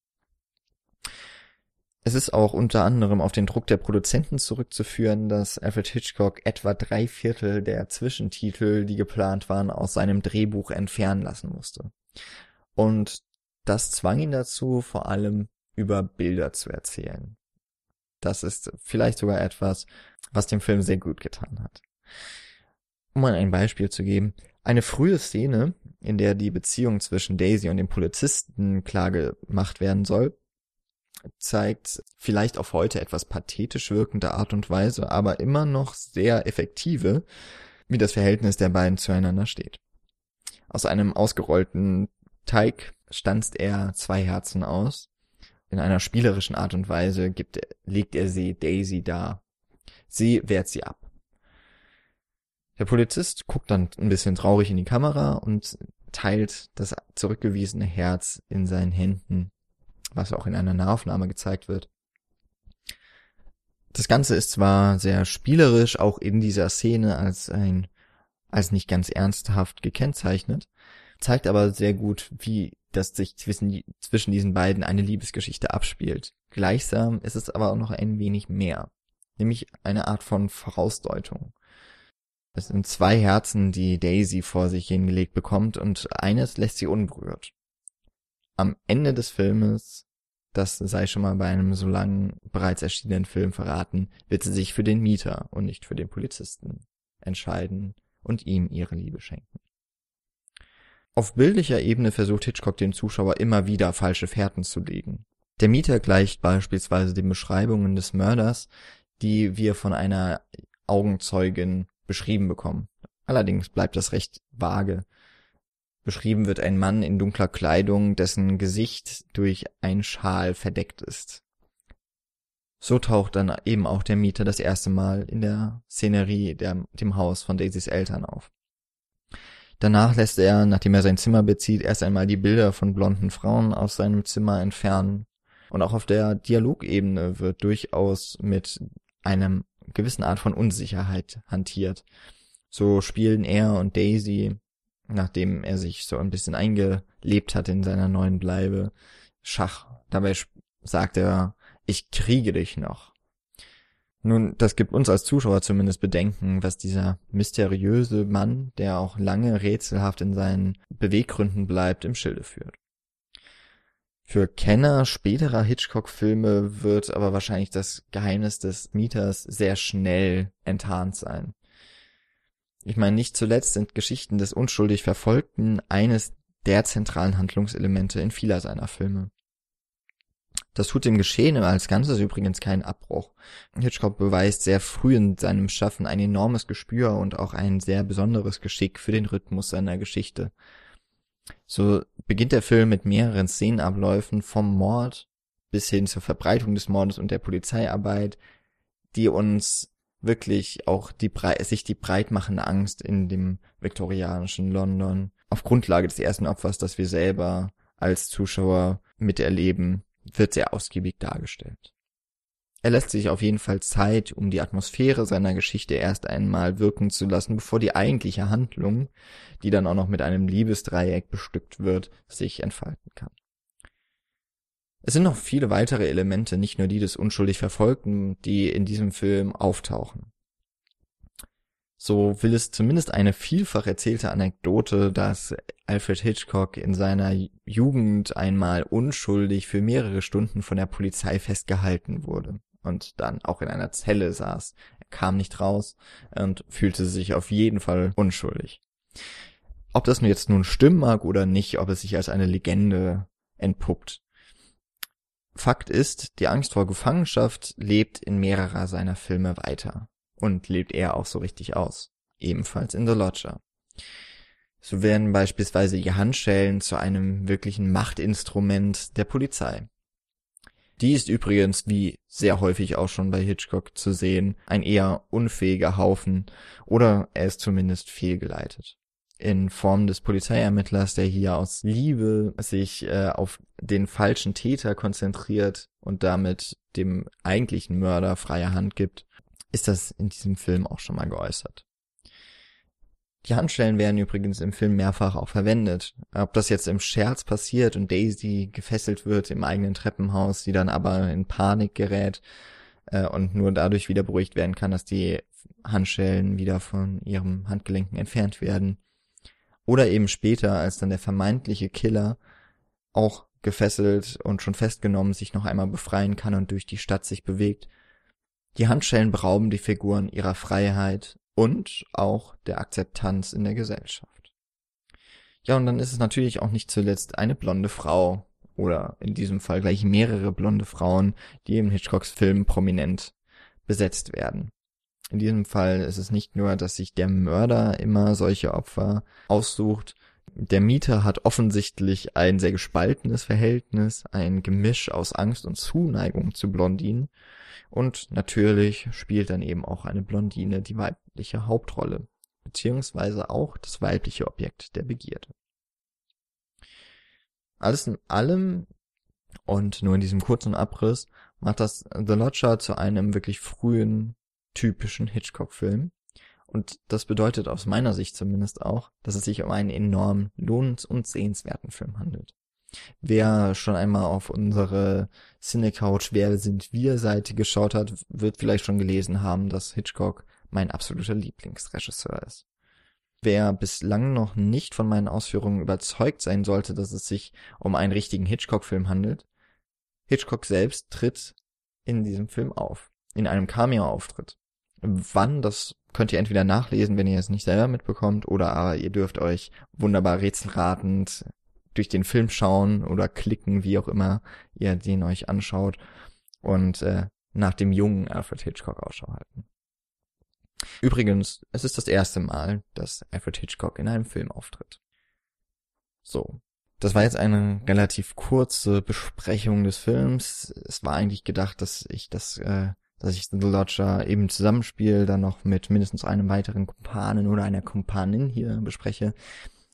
Es 2.06 2.16
ist 2.16 2.34
auch 2.34 2.54
unter 2.54 2.84
anderem 2.84 3.22
auf 3.22 3.32
den 3.32 3.46
Druck 3.46 3.66
der 3.68 3.78
Produzenten 3.78 4.38
zurückzuführen, 4.38 5.30
dass 5.30 5.58
Alfred 5.58 5.88
Hitchcock 5.88 6.46
etwa 6.46 6.74
drei 6.74 7.08
Viertel 7.08 7.62
der 7.62 7.88
Zwischentitel, 7.88 8.84
die 8.86 8.98
geplant 8.98 9.48
waren, 9.48 9.70
aus 9.70 9.94
seinem 9.94 10.22
Drehbuch 10.22 10.72
entfernen 10.72 11.22
lassen 11.22 11.50
musste. 11.50 11.92
Und 12.76 13.24
das 13.64 13.92
zwang 13.92 14.20
ihn 14.20 14.32
dazu, 14.32 14.82
vor 14.82 15.08
allem 15.08 15.48
über 15.76 16.04
Bilder 16.04 16.52
zu 16.52 16.70
erzählen. 16.70 17.38
Das 18.20 18.44
ist 18.44 18.72
vielleicht 18.82 19.18
sogar 19.18 19.40
etwas, 19.40 19.86
was 20.32 20.48
dem 20.48 20.60
Film 20.60 20.82
sehr 20.82 20.98
gut 20.98 21.22
getan 21.22 21.60
hat. 21.62 21.82
Um 23.14 23.22
mal 23.22 23.36
ein 23.36 23.52
Beispiel 23.52 23.90
zu 23.90 24.04
geben, 24.04 24.34
eine 24.64 24.82
frühe 24.82 25.20
Szene, 25.20 25.74
in 26.00 26.18
der 26.18 26.36
die 26.36 26.52
Beziehung 26.52 27.00
zwischen 27.00 27.38
Daisy 27.38 27.70
und 27.70 27.78
dem 27.78 27.88
Polizisten 27.88 28.84
klar 28.84 29.12
gemacht 29.12 29.80
werden 29.82 30.06
soll, 30.06 30.38
zeigt 31.38 32.04
vielleicht 32.18 32.58
auf 32.58 32.74
heute 32.74 33.00
etwas 33.00 33.26
pathetisch 33.26 33.92
wirkende 33.92 34.34
Art 34.34 34.54
und 34.54 34.70
Weise, 34.70 35.12
aber 35.12 35.40
immer 35.40 35.66
noch 35.66 35.94
sehr 35.94 36.48
effektive, 36.48 37.24
wie 37.88 37.98
das 37.98 38.14
Verhältnis 38.14 38.58
der 38.58 38.70
beiden 38.70 38.98
zueinander 38.98 39.46
steht. 39.46 39.80
Aus 40.68 40.86
einem 40.86 41.14
ausgerollten 41.14 42.10
Teig 42.46 42.94
stanzt 43.10 43.60
er 43.60 43.94
zwei 43.94 44.24
Herzen 44.24 44.64
aus. 44.64 45.10
In 45.70 45.80
einer 45.80 46.00
spielerischen 46.00 46.56
Art 46.56 46.74
und 46.74 46.90
Weise 46.90 47.32
gibt, 47.32 47.60
legt 47.86 48.16
er 48.16 48.28
sie 48.28 48.58
Daisy 48.58 49.04
dar. 49.04 49.44
Sie 50.08 50.42
wehrt 50.44 50.68
sie 50.68 50.84
ab. 50.84 51.03
Der 52.80 52.86
Polizist 52.86 53.48
guckt 53.48 53.70
dann 53.70 53.90
ein 53.98 54.10
bisschen 54.10 54.36
traurig 54.36 54.70
in 54.70 54.78
die 54.78 54.84
Kamera 54.84 55.34
und 55.34 55.78
teilt 56.12 56.70
das 56.76 56.96
zurückgewiesene 57.16 57.86
Herz 57.86 58.42
in 58.50 58.66
seinen 58.66 58.92
Händen 58.92 59.52
was 60.16 60.34
auch 60.34 60.48
in 60.48 60.56
einer 60.56 60.74
Nahaufnahme 60.74 61.28
gezeigt 61.28 61.68
wird. 61.68 61.90
Das 63.92 64.08
Ganze 64.08 64.36
ist 64.36 64.52
zwar 64.52 65.00
sehr 65.00 65.26
spielerisch, 65.26 66.00
auch 66.00 66.18
in 66.18 66.42
dieser 66.42 66.70
Szene 66.70 67.18
als 67.18 67.50
ein, 67.50 67.88
als 68.50 68.72
nicht 68.72 68.88
ganz 68.88 69.10
ernsthaft 69.10 69.82
gekennzeichnet, 69.82 70.68
zeigt 71.20 71.48
aber 71.48 71.72
sehr 71.72 71.94
gut, 71.94 72.32
wie 72.38 72.74
das 72.92 73.10
sich 73.10 73.38
zwischen, 73.38 73.84
zwischen 74.00 74.32
diesen 74.32 74.54
beiden 74.54 74.84
eine 74.84 75.02
Liebesgeschichte 75.02 75.74
abspielt. 75.74 76.34
Gleichsam 76.50 77.20
ist 77.22 77.36
es 77.36 77.50
aber 77.50 77.72
auch 77.72 77.76
noch 77.76 77.92
ein 77.92 78.20
wenig 78.20 78.50
mehr, 78.50 78.90
nämlich 79.38 79.68
eine 79.84 80.08
Art 80.08 80.24
von 80.24 80.50
Vorausdeutung. 80.50 81.54
Es 82.54 82.68
sind 82.68 82.86
zwei 82.86 83.20
Herzen, 83.20 83.72
die 83.72 84.00
Daisy 84.00 84.42
vor 84.42 84.70
sich 84.70 84.88
hingelegt 84.88 85.34
bekommt 85.34 85.78
und 85.78 86.08
eines 86.22 86.58
lässt 86.58 86.78
sie 86.78 86.88
unberührt 86.88 87.54
am 88.58 88.76
Ende 88.88 89.14
des 89.14 89.30
Filmes, 89.30 90.06
das 90.54 90.78
sei 90.78 91.08
schon 91.08 91.24
mal 91.24 91.36
bei 91.36 91.48
einem 91.48 91.74
so 91.74 91.88
langen 91.88 92.40
bereits 92.52 92.82
erschienenen 92.82 93.26
Film 93.26 93.54
verraten, 93.54 94.10
wird 94.30 94.44
sie 94.44 94.52
sich 94.52 94.74
für 94.74 94.84
den 94.84 95.00
Mieter 95.00 95.48
und 95.52 95.66
nicht 95.66 95.86
für 95.86 95.96
den 95.96 96.10
Polizisten 96.10 96.86
entscheiden 97.22 97.96
und 98.22 98.46
ihm 98.46 98.68
ihre 98.70 98.96
Liebe 98.96 99.20
schenken. 99.20 99.60
Auf 101.16 101.36
bildlicher 101.36 101.82
Ebene 101.82 102.12
versucht 102.12 102.46
Hitchcock 102.46 102.78
dem 102.78 102.94
Zuschauer 102.94 103.40
immer 103.40 103.68
wieder 103.68 103.94
falsche 103.94 104.28
Fährten 104.28 104.64
zu 104.64 104.80
legen. 104.80 105.26
Der 105.60 105.70
Mieter 105.70 106.00
gleicht 106.00 106.42
beispielsweise 106.42 107.14
den 107.14 107.30
Beschreibungen 107.30 107.96
des 107.96 108.14
Mörders, 108.14 108.68
die 109.22 109.58
wir 109.58 109.76
von 109.76 109.94
einer 109.94 110.42
Augenzeugin 110.88 111.88
beschrieben 112.14 112.48
bekommen. 112.48 112.90
Allerdings 113.26 113.70
bleibt 113.70 113.96
das 113.96 114.12
recht 114.12 114.40
vage. 114.52 115.04
Beschrieben 116.04 116.46
wird 116.46 116.60
ein 116.60 116.78
Mann 116.78 117.02
in 117.02 117.18
dunkler 117.18 117.48
Kleidung, 117.48 118.16
dessen 118.16 118.60
Gesicht 118.60 119.26
durch 119.36 119.64
ein 119.82 120.04
Schal 120.04 120.54
verdeckt 120.54 121.02
ist. 121.02 121.42
So 122.80 123.00
taucht 123.00 123.36
dann 123.36 123.52
eben 123.66 123.88
auch 123.88 124.04
der 124.04 124.16
Mieter 124.16 124.44
das 124.44 124.60
erste 124.60 124.92
Mal 124.92 125.24
in 125.24 125.42
der 125.42 125.82
Szenerie 125.90 126.54
der, 126.54 126.86
dem 126.94 127.16
Haus 127.16 127.42
von 127.42 127.58
Daisys 127.58 127.88
Eltern 127.88 128.26
auf. 128.26 128.52
Danach 129.80 130.16
lässt 130.16 130.38
er, 130.38 130.68
nachdem 130.68 130.94
er 130.94 131.02
sein 131.02 131.18
Zimmer 131.18 131.42
bezieht, 131.42 131.82
erst 131.82 132.04
einmal 132.04 132.28
die 132.28 132.38
Bilder 132.38 132.74
von 132.74 132.94
blonden 132.94 133.32
Frauen 133.32 133.74
aus 133.74 133.96
seinem 133.96 134.24
Zimmer 134.24 134.62
entfernen. 134.62 135.26
Und 135.72 135.82
auch 135.82 135.94
auf 135.94 136.06
der 136.06 136.36
Dialogebene 136.36 137.40
wird 137.40 137.64
durchaus 137.64 138.38
mit 138.40 138.80
einem 139.24 139.64
gewissen 139.94 140.24
Art 140.24 140.40
von 140.40 140.54
Unsicherheit 140.54 141.42
hantiert. 141.48 142.04
So 142.70 143.02
spielen 143.02 143.44
er 143.44 143.74
und 143.74 143.96
Daisy 143.96 144.58
nachdem 145.08 145.64
er 145.64 145.78
sich 145.78 146.06
so 146.06 146.18
ein 146.18 146.30
bisschen 146.30 146.56
eingelebt 146.56 147.56
hat 147.56 147.70
in 147.70 147.84
seiner 147.84 148.08
neuen 148.08 148.40
Bleibe, 148.40 148.92
Schach. 149.42 149.88
Dabei 150.10 150.34
sagt 150.82 151.18
er, 151.18 151.56
ich 151.86 152.12
kriege 152.12 152.54
dich 152.54 152.78
noch. 152.78 153.14
Nun, 154.22 154.56
das 154.58 154.78
gibt 154.78 154.94
uns 154.94 155.10
als 155.10 155.26
Zuschauer 155.26 155.62
zumindest 155.62 156.00
Bedenken, 156.00 156.64
was 156.64 156.78
dieser 156.78 157.20
mysteriöse 157.30 158.24
Mann, 158.24 158.72
der 158.78 159.00
auch 159.00 159.20
lange 159.20 159.62
rätselhaft 159.62 160.22
in 160.22 160.34
seinen 160.34 160.78
Beweggründen 160.90 161.68
bleibt, 161.68 162.06
im 162.06 162.16
Schilde 162.16 162.44
führt. 162.44 162.76
Für 164.26 164.48
Kenner 164.48 165.06
späterer 165.06 165.64
Hitchcock-Filme 165.64 166.82
wird 166.84 167.14
aber 167.14 167.34
wahrscheinlich 167.34 167.70
das 167.70 168.04
Geheimnis 168.12 168.60
des 168.60 168.94
Mieters 168.94 169.44
sehr 169.44 169.76
schnell 169.76 170.52
enttarnt 170.64 171.16
sein. 171.16 171.54
Ich 172.86 172.98
meine, 172.98 173.16
nicht 173.16 173.38
zuletzt 173.38 173.74
sind 173.74 173.96
Geschichten 173.96 174.38
des 174.38 174.54
unschuldig 174.54 175.04
Verfolgten 175.04 175.82
eines 175.90 176.34
der 176.66 176.84
zentralen 176.84 177.38
Handlungselemente 177.38 178.22
in 178.22 178.32
vieler 178.32 178.60
seiner 178.60 178.88
Filme. 178.88 179.30
Das 180.74 180.88
tut 180.88 181.06
dem 181.06 181.18
Geschehen 181.18 181.58
als 181.58 181.88
Ganzes 181.88 182.20
übrigens 182.20 182.60
keinen 182.60 182.82
Abbruch. 182.82 183.32
Hitchcock 183.80 184.18
beweist 184.18 184.64
sehr 184.64 184.80
früh 184.80 185.16
in 185.16 185.38
seinem 185.38 185.70
Schaffen 185.70 186.08
ein 186.08 186.20
enormes 186.20 186.66
Gespür 186.66 187.16
und 187.18 187.38
auch 187.38 187.54
ein 187.54 187.80
sehr 187.80 188.04
besonderes 188.04 188.60
Geschick 188.60 189.00
für 189.00 189.12
den 189.12 189.28
Rhythmus 189.28 189.70
seiner 189.70 189.98
Geschichte. 189.98 190.52
So 191.66 192.02
beginnt 192.28 192.52
der 192.52 192.62
Film 192.62 192.90
mit 192.90 193.06
mehreren 193.06 193.48
Szenenabläufen 193.48 194.42
vom 194.42 194.76
Mord 194.76 195.28
bis 195.72 195.90
hin 195.90 196.08
zur 196.08 196.22
Verbreitung 196.22 196.76
des 196.76 196.88
Mordes 196.88 197.18
und 197.18 197.32
der 197.32 197.40
Polizeiarbeit, 197.40 198.38
die 199.16 199.28
uns 199.28 199.92
wirklich 200.22 200.88
auch 200.88 201.12
die 201.12 201.32
sich 201.62 201.84
die 201.84 201.96
breitmachende 201.96 202.66
Angst 202.66 203.02
in 203.02 203.28
dem 203.28 203.60
viktorianischen 203.80 204.72
London 204.72 205.32
auf 205.50 205.64
Grundlage 205.64 206.08
des 206.08 206.20
ersten 206.20 206.48
Opfers, 206.48 206.78
das 206.78 206.98
wir 206.98 207.08
selber 207.08 207.72
als 207.98 208.30
Zuschauer 208.30 209.02
miterleben, 209.18 210.04
wird 210.24 210.54
sehr 210.54 210.74
ausgiebig 210.74 211.18
dargestellt. 211.20 211.94
Er 212.86 212.92
lässt 212.92 213.12
sich 213.12 213.30
auf 213.30 213.42
jeden 213.42 213.60
Fall 213.60 213.80
Zeit, 213.80 214.34
um 214.34 214.52
die 214.52 214.60
Atmosphäre 214.60 215.26
seiner 215.26 215.54
Geschichte 215.54 215.94
erst 215.94 216.28
einmal 216.28 216.80
wirken 216.80 217.10
zu 217.10 217.26
lassen, 217.26 217.56
bevor 217.56 217.80
die 217.80 217.96
eigentliche 217.96 218.50
Handlung, 218.50 219.08
die 219.64 219.70
dann 219.70 219.88
auch 219.88 219.94
noch 219.94 220.10
mit 220.10 220.22
einem 220.22 220.50
Liebesdreieck 220.50 221.30
bestückt 221.30 221.80
wird, 221.80 222.12
sich 222.28 222.62
entfalten 222.62 223.10
kann. 223.16 223.32
Es 225.02 225.14
sind 225.14 225.24
noch 225.24 225.38
viele 225.38 225.70
weitere 225.70 226.10
Elemente, 226.10 226.58
nicht 226.58 226.78
nur 226.78 226.90
die 226.90 227.00
des 227.00 227.16
unschuldig 227.16 227.58
Verfolgten, 227.58 228.38
die 228.42 228.70
in 228.70 228.84
diesem 228.84 229.14
Film 229.14 229.56
auftauchen. 229.56 230.34
So 231.98 232.44
will 232.44 232.54
es 232.54 232.72
zumindest 232.72 233.14
eine 233.14 233.32
vielfach 233.32 233.88
erzählte 233.88 234.30
Anekdote, 234.30 235.14
dass 235.14 235.56
Alfred 235.86 236.20
Hitchcock 236.20 236.76
in 236.76 236.94
seiner 236.94 237.34
Jugend 237.66 238.36
einmal 238.36 238.84
unschuldig 238.84 239.68
für 239.68 239.82
mehrere 239.82 240.22
Stunden 240.22 240.62
von 240.62 240.76
der 240.76 240.86
Polizei 240.86 241.40
festgehalten 241.40 242.26
wurde 242.26 242.60
und 242.84 243.20
dann 243.20 243.42
auch 243.44 243.62
in 243.62 243.70
einer 243.70 243.92
Zelle 243.92 244.34
saß. 244.34 244.76
Er 245.00 245.06
kam 245.10 245.38
nicht 245.38 245.60
raus 245.60 245.96
und 246.36 246.64
fühlte 246.70 247.06
sich 247.06 247.34
auf 247.34 247.52
jeden 247.52 247.80
Fall 247.80 248.14
unschuldig. 248.16 248.82
Ob 249.94 250.04
das 250.06 250.22
nun 250.22 250.30
jetzt 250.30 250.50
nun 250.50 250.64
stimmen 250.64 250.98
mag 250.98 251.24
oder 251.24 251.46
nicht, 251.46 251.80
ob 251.80 251.90
es 251.90 252.02
sich 252.02 252.16
als 252.16 252.30
eine 252.30 252.46
Legende 252.46 253.28
entpuppt, 253.58 254.24
Fakt 255.56 255.90
ist, 255.90 256.40
die 256.40 256.48
Angst 256.48 256.74
vor 256.74 256.88
Gefangenschaft 256.88 257.76
lebt 257.78 258.20
in 258.20 258.38
mehrerer 258.38 258.88
seiner 258.88 259.16
Filme 259.16 259.56
weiter 259.58 260.10
und 260.36 260.68
lebt 260.68 260.94
er 260.94 261.16
auch 261.16 261.26
so 261.26 261.40
richtig 261.40 261.76
aus, 261.76 262.12
ebenfalls 262.40 262.96
in 262.96 263.06
The 263.08 263.14
Lodger. 263.14 263.62
So 264.82 265.02
werden 265.02 265.32
beispielsweise 265.32 265.98
die 265.98 266.12
Handschellen 266.12 266.82
zu 266.82 266.98
einem 266.98 267.48
wirklichen 267.48 267.92
Machtinstrument 267.92 269.16
der 269.16 269.26
Polizei. 269.26 269.88
Die 271.02 271.14
ist 271.14 271.30
übrigens, 271.30 271.88
wie 271.88 272.20
sehr 272.28 272.60
häufig 272.60 272.96
auch 272.96 273.10
schon 273.10 273.32
bei 273.32 273.42
Hitchcock 273.42 273.98
zu 273.98 274.14
sehen, 274.14 274.56
ein 274.68 274.84
eher 274.84 275.24
unfähiger 275.30 275.98
Haufen 275.98 276.46
oder 276.86 277.30
er 277.34 277.46
ist 277.46 277.60
zumindest 277.60 278.10
fehlgeleitet 278.10 278.98
in 279.44 279.70
Form 279.70 280.08
des 280.08 280.22
Polizeiermittlers, 280.22 281.16
der 281.16 281.26
hier 281.26 281.58
aus 281.58 281.84
Liebe 281.84 282.54
sich 282.60 283.06
äh, 283.06 283.30
auf 283.30 283.60
den 283.82 284.08
falschen 284.08 284.54
Täter 284.54 284.96
konzentriert 284.96 285.90
und 286.00 286.24
damit 286.24 286.78
dem 286.96 287.28
eigentlichen 287.44 288.00
Mörder 288.00 288.38
freie 288.38 288.74
Hand 288.74 288.96
gibt, 288.96 289.26
ist 289.74 289.90
das 289.90 290.12
in 290.12 290.30
diesem 290.30 290.56
Film 290.56 290.88
auch 290.88 291.00
schon 291.00 291.18
mal 291.18 291.28
geäußert. 291.28 291.86
Die 293.46 293.56
Handschellen 293.56 293.98
werden 293.98 294.18
übrigens 294.18 294.62
im 294.62 294.72
Film 294.72 294.96
mehrfach 294.96 295.36
auch 295.36 295.50
verwendet. 295.50 296.16
Ob 296.34 296.54
das 296.54 296.70
jetzt 296.70 296.88
im 296.88 297.00
Scherz 297.00 297.44
passiert 297.44 297.98
und 297.98 298.10
Daisy 298.10 298.70
gefesselt 298.72 299.26
wird 299.26 299.52
im 299.52 299.66
eigenen 299.66 299.94
Treppenhaus, 299.94 300.64
die 300.64 300.72
dann 300.72 300.88
aber 300.88 301.30
in 301.30 301.46
Panik 301.46 301.94
gerät 301.94 302.42
äh, 303.08 303.28
und 303.28 303.54
nur 303.54 303.74
dadurch 303.74 304.08
wieder 304.08 304.24
beruhigt 304.24 304.56
werden 304.56 304.76
kann, 304.76 304.92
dass 304.92 305.04
die 305.04 305.40
Handschellen 305.84 306.58
wieder 306.58 306.80
von 306.80 307.20
ihrem 307.22 307.68
Handgelenken 307.68 308.18
entfernt 308.18 308.62
werden. 308.62 308.98
Oder 309.86 310.08
eben 310.08 310.30
später, 310.30 310.74
als 310.80 310.98
dann 310.98 311.10
der 311.10 311.20
vermeintliche 311.20 311.90
Killer 311.90 312.38
auch 313.12 313.46
gefesselt 313.62 314.38
und 314.42 314.62
schon 314.62 314.74
festgenommen 314.74 315.34
sich 315.34 315.54
noch 315.54 315.66
einmal 315.66 315.88
befreien 315.88 316.38
kann 316.38 316.54
und 316.54 316.72
durch 316.72 316.86
die 316.86 316.98
Stadt 316.98 317.26
sich 317.26 317.44
bewegt. 317.44 317.90
Die 318.78 318.88
Handschellen 318.88 319.32
berauben 319.32 319.70
die 319.70 319.78
Figuren 319.78 320.30
ihrer 320.30 320.56
Freiheit 320.56 321.38
und 321.56 322.06
auch 322.14 322.56
der 322.66 322.80
Akzeptanz 322.80 323.54
in 323.54 323.64
der 323.64 323.76
Gesellschaft. 323.76 324.54
Ja, 325.64 325.78
und 325.78 325.86
dann 325.86 326.00
ist 326.00 326.12
es 326.12 326.20
natürlich 326.20 326.62
auch 326.62 326.72
nicht 326.72 326.92
zuletzt 326.92 327.38
eine 327.38 327.56
blonde 327.56 327.90
Frau 327.90 328.46
oder 328.76 329.16
in 329.20 329.34
diesem 329.34 329.60
Fall 329.60 329.82
gleich 329.82 330.04
mehrere 330.04 330.52
blonde 330.52 330.86
Frauen, 330.86 331.36
die 331.68 331.78
im 331.78 331.90
Hitchcocks 331.90 332.32
Film 332.32 332.66
prominent 332.66 333.34
besetzt 333.86 334.34
werden. 334.34 334.70
In 335.30 335.40
diesem 335.40 335.66
Fall 335.66 336.02
ist 336.02 336.18
es 336.18 336.32
nicht 336.32 336.56
nur, 336.56 336.76
dass 336.76 336.96
sich 336.96 337.14
der 337.14 337.30
Mörder 337.30 338.00
immer 338.00 338.36
solche 338.36 338.74
Opfer 338.74 339.24
aussucht. 339.48 340.16
Der 340.56 340.82
Mieter 340.82 341.24
hat 341.24 341.46
offensichtlich 341.46 342.38
ein 342.38 342.60
sehr 342.60 342.72
gespaltenes 342.72 343.44
Verhältnis, 343.44 344.24
ein 344.32 344.62
Gemisch 344.62 345.10
aus 345.10 345.34
Angst 345.34 345.66
und 345.66 345.78
Zuneigung 345.78 346.54
zu 346.54 346.72
Blondinen. 346.72 347.30
Und 347.90 348.32
natürlich 348.32 349.08
spielt 349.12 349.50
dann 349.50 349.64
eben 349.64 349.84
auch 349.84 350.06
eine 350.06 350.22
Blondine 350.22 350.82
die 350.82 350.96
weibliche 350.96 351.66
Hauptrolle, 351.66 352.28
beziehungsweise 352.64 353.50
auch 353.50 353.78
das 353.78 354.02
weibliche 354.02 354.46
Objekt 354.48 354.96
der 354.96 355.04
Begierde. 355.04 355.50
Alles 357.80 358.06
in 358.06 358.20
allem 358.28 358.86
und 359.66 360.04
nur 360.04 360.16
in 360.16 360.22
diesem 360.22 360.40
kurzen 360.40 360.76
Abriss 360.76 361.30
macht 361.60 361.80
das 361.80 362.06
The 362.14 362.34
Lodger 362.34 362.78
zu 362.78 362.96
einem 362.98 363.34
wirklich 363.34 363.60
frühen 363.60 364.36
typischen 364.74 365.28
Hitchcock-Film. 365.28 366.12
Und 366.74 367.00
das 367.08 367.26
bedeutet 367.26 367.68
aus 367.68 367.86
meiner 367.86 368.14
Sicht 368.14 368.36
zumindest 368.36 368.82
auch, 368.82 369.12
dass 369.22 369.36
es 369.36 369.46
sich 369.46 369.62
um 369.64 369.72
einen 369.72 369.92
enorm 369.92 370.50
lohnens- 370.58 371.06
und 371.06 371.28
sehenswerten 371.28 371.92
Film 371.92 372.18
handelt. 372.18 372.56
Wer 373.22 373.76
schon 373.76 373.96
einmal 373.96 374.26
auf 374.26 374.50
unsere 374.50 375.30
Cinecouch 375.62 376.30
Wer 376.32 376.58
sind 376.58 376.92
wir 376.92 377.18
Seite 377.18 377.54
geschaut 377.54 377.96
hat, 377.96 378.14
wird 378.30 378.58
vielleicht 378.58 378.86
schon 378.86 378.98
gelesen 378.98 379.42
haben, 379.42 379.70
dass 379.70 379.94
Hitchcock 379.94 380.46
mein 380.70 380.92
absoluter 380.92 381.36
Lieblingsregisseur 381.36 382.42
ist. 382.44 382.66
Wer 383.42 383.74
bislang 383.74 384.34
noch 384.34 384.56
nicht 384.56 384.96
von 384.96 385.08
meinen 385.08 385.28
Ausführungen 385.28 385.82
überzeugt 385.82 386.42
sein 386.42 386.64
sollte, 386.64 386.94
dass 386.94 387.12
es 387.12 387.28
sich 387.28 387.52
um 387.80 387.96
einen 387.96 388.14
richtigen 388.14 388.46
Hitchcock-Film 388.46 389.10
handelt, 389.10 389.46
Hitchcock 390.26 390.66
selbst 390.66 391.10
tritt 391.10 391.54
in 392.06 392.24
diesem 392.24 392.48
Film 392.48 392.72
auf, 392.72 393.12
in 393.36 393.46
einem 393.46 393.68
Cameo-Auftritt. 393.68 394.58
Wann, 395.04 395.62
das 395.62 395.96
könnt 396.14 396.32
ihr 396.32 396.40
entweder 396.40 396.64
nachlesen, 396.64 397.18
wenn 397.18 397.28
ihr 397.28 397.38
es 397.38 397.50
nicht 397.50 397.66
selber 397.66 397.88
mitbekommt, 397.88 398.48
oder 398.48 398.74
aber 398.74 398.96
ihr 398.96 399.10
dürft 399.10 399.38
euch 399.38 399.72
wunderbar 399.92 400.40
rätselratend 400.40 401.46
durch 401.94 402.08
den 402.10 402.24
Film 402.24 402.50
schauen 402.50 403.04
oder 403.06 403.28
klicken, 403.28 403.84
wie 403.84 403.98
auch 403.98 404.08
immer 404.08 404.42
ihr 404.74 404.96
den 404.96 405.24
euch 405.24 405.50
anschaut 405.50 405.98
und 406.62 407.02
äh, 407.02 407.28
nach 407.54 407.74
dem 407.74 407.92
jungen 407.92 408.28
Alfred 408.30 408.62
Hitchcock 408.62 409.04
Ausschau 409.04 409.28
halten. 409.28 409.66
Übrigens, 411.02 411.66
es 411.72 411.84
ist 411.84 411.98
das 411.98 412.08
erste 412.08 412.40
Mal, 412.40 412.84
dass 412.94 413.24
Alfred 413.32 413.58
Hitchcock 413.58 414.00
in 414.00 414.08
einem 414.08 414.26
Film 414.26 414.52
auftritt. 414.52 415.02
So. 416.24 416.62
Das 417.00 417.16
war 417.16 417.24
jetzt 417.24 417.36
eine 417.36 417.82
relativ 417.86 418.36
kurze 418.36 419.02
Besprechung 419.02 419.84
des 419.84 419.98
Films. 419.98 420.74
Es 420.86 421.04
war 421.04 421.14
eigentlich 421.14 421.44
gedacht, 421.44 421.82
dass 421.82 422.06
ich 422.10 422.30
das 422.30 422.58
äh, 422.60 422.94
dass 423.24 423.36
ich 423.36 423.46
The 423.50 423.58
Lodger 423.58 424.28
eben 424.28 424.50
Zusammenspiel 424.50 425.26
dann 425.26 425.42
noch 425.42 425.64
mit 425.64 425.90
mindestens 425.90 426.26
einem 426.26 426.50
weiteren 426.50 426.86
Kumpanen 426.86 427.48
oder 427.48 427.64
einer 427.64 427.82
Kumpanin 427.82 428.50
hier 428.50 428.80
bespreche. 428.82 429.34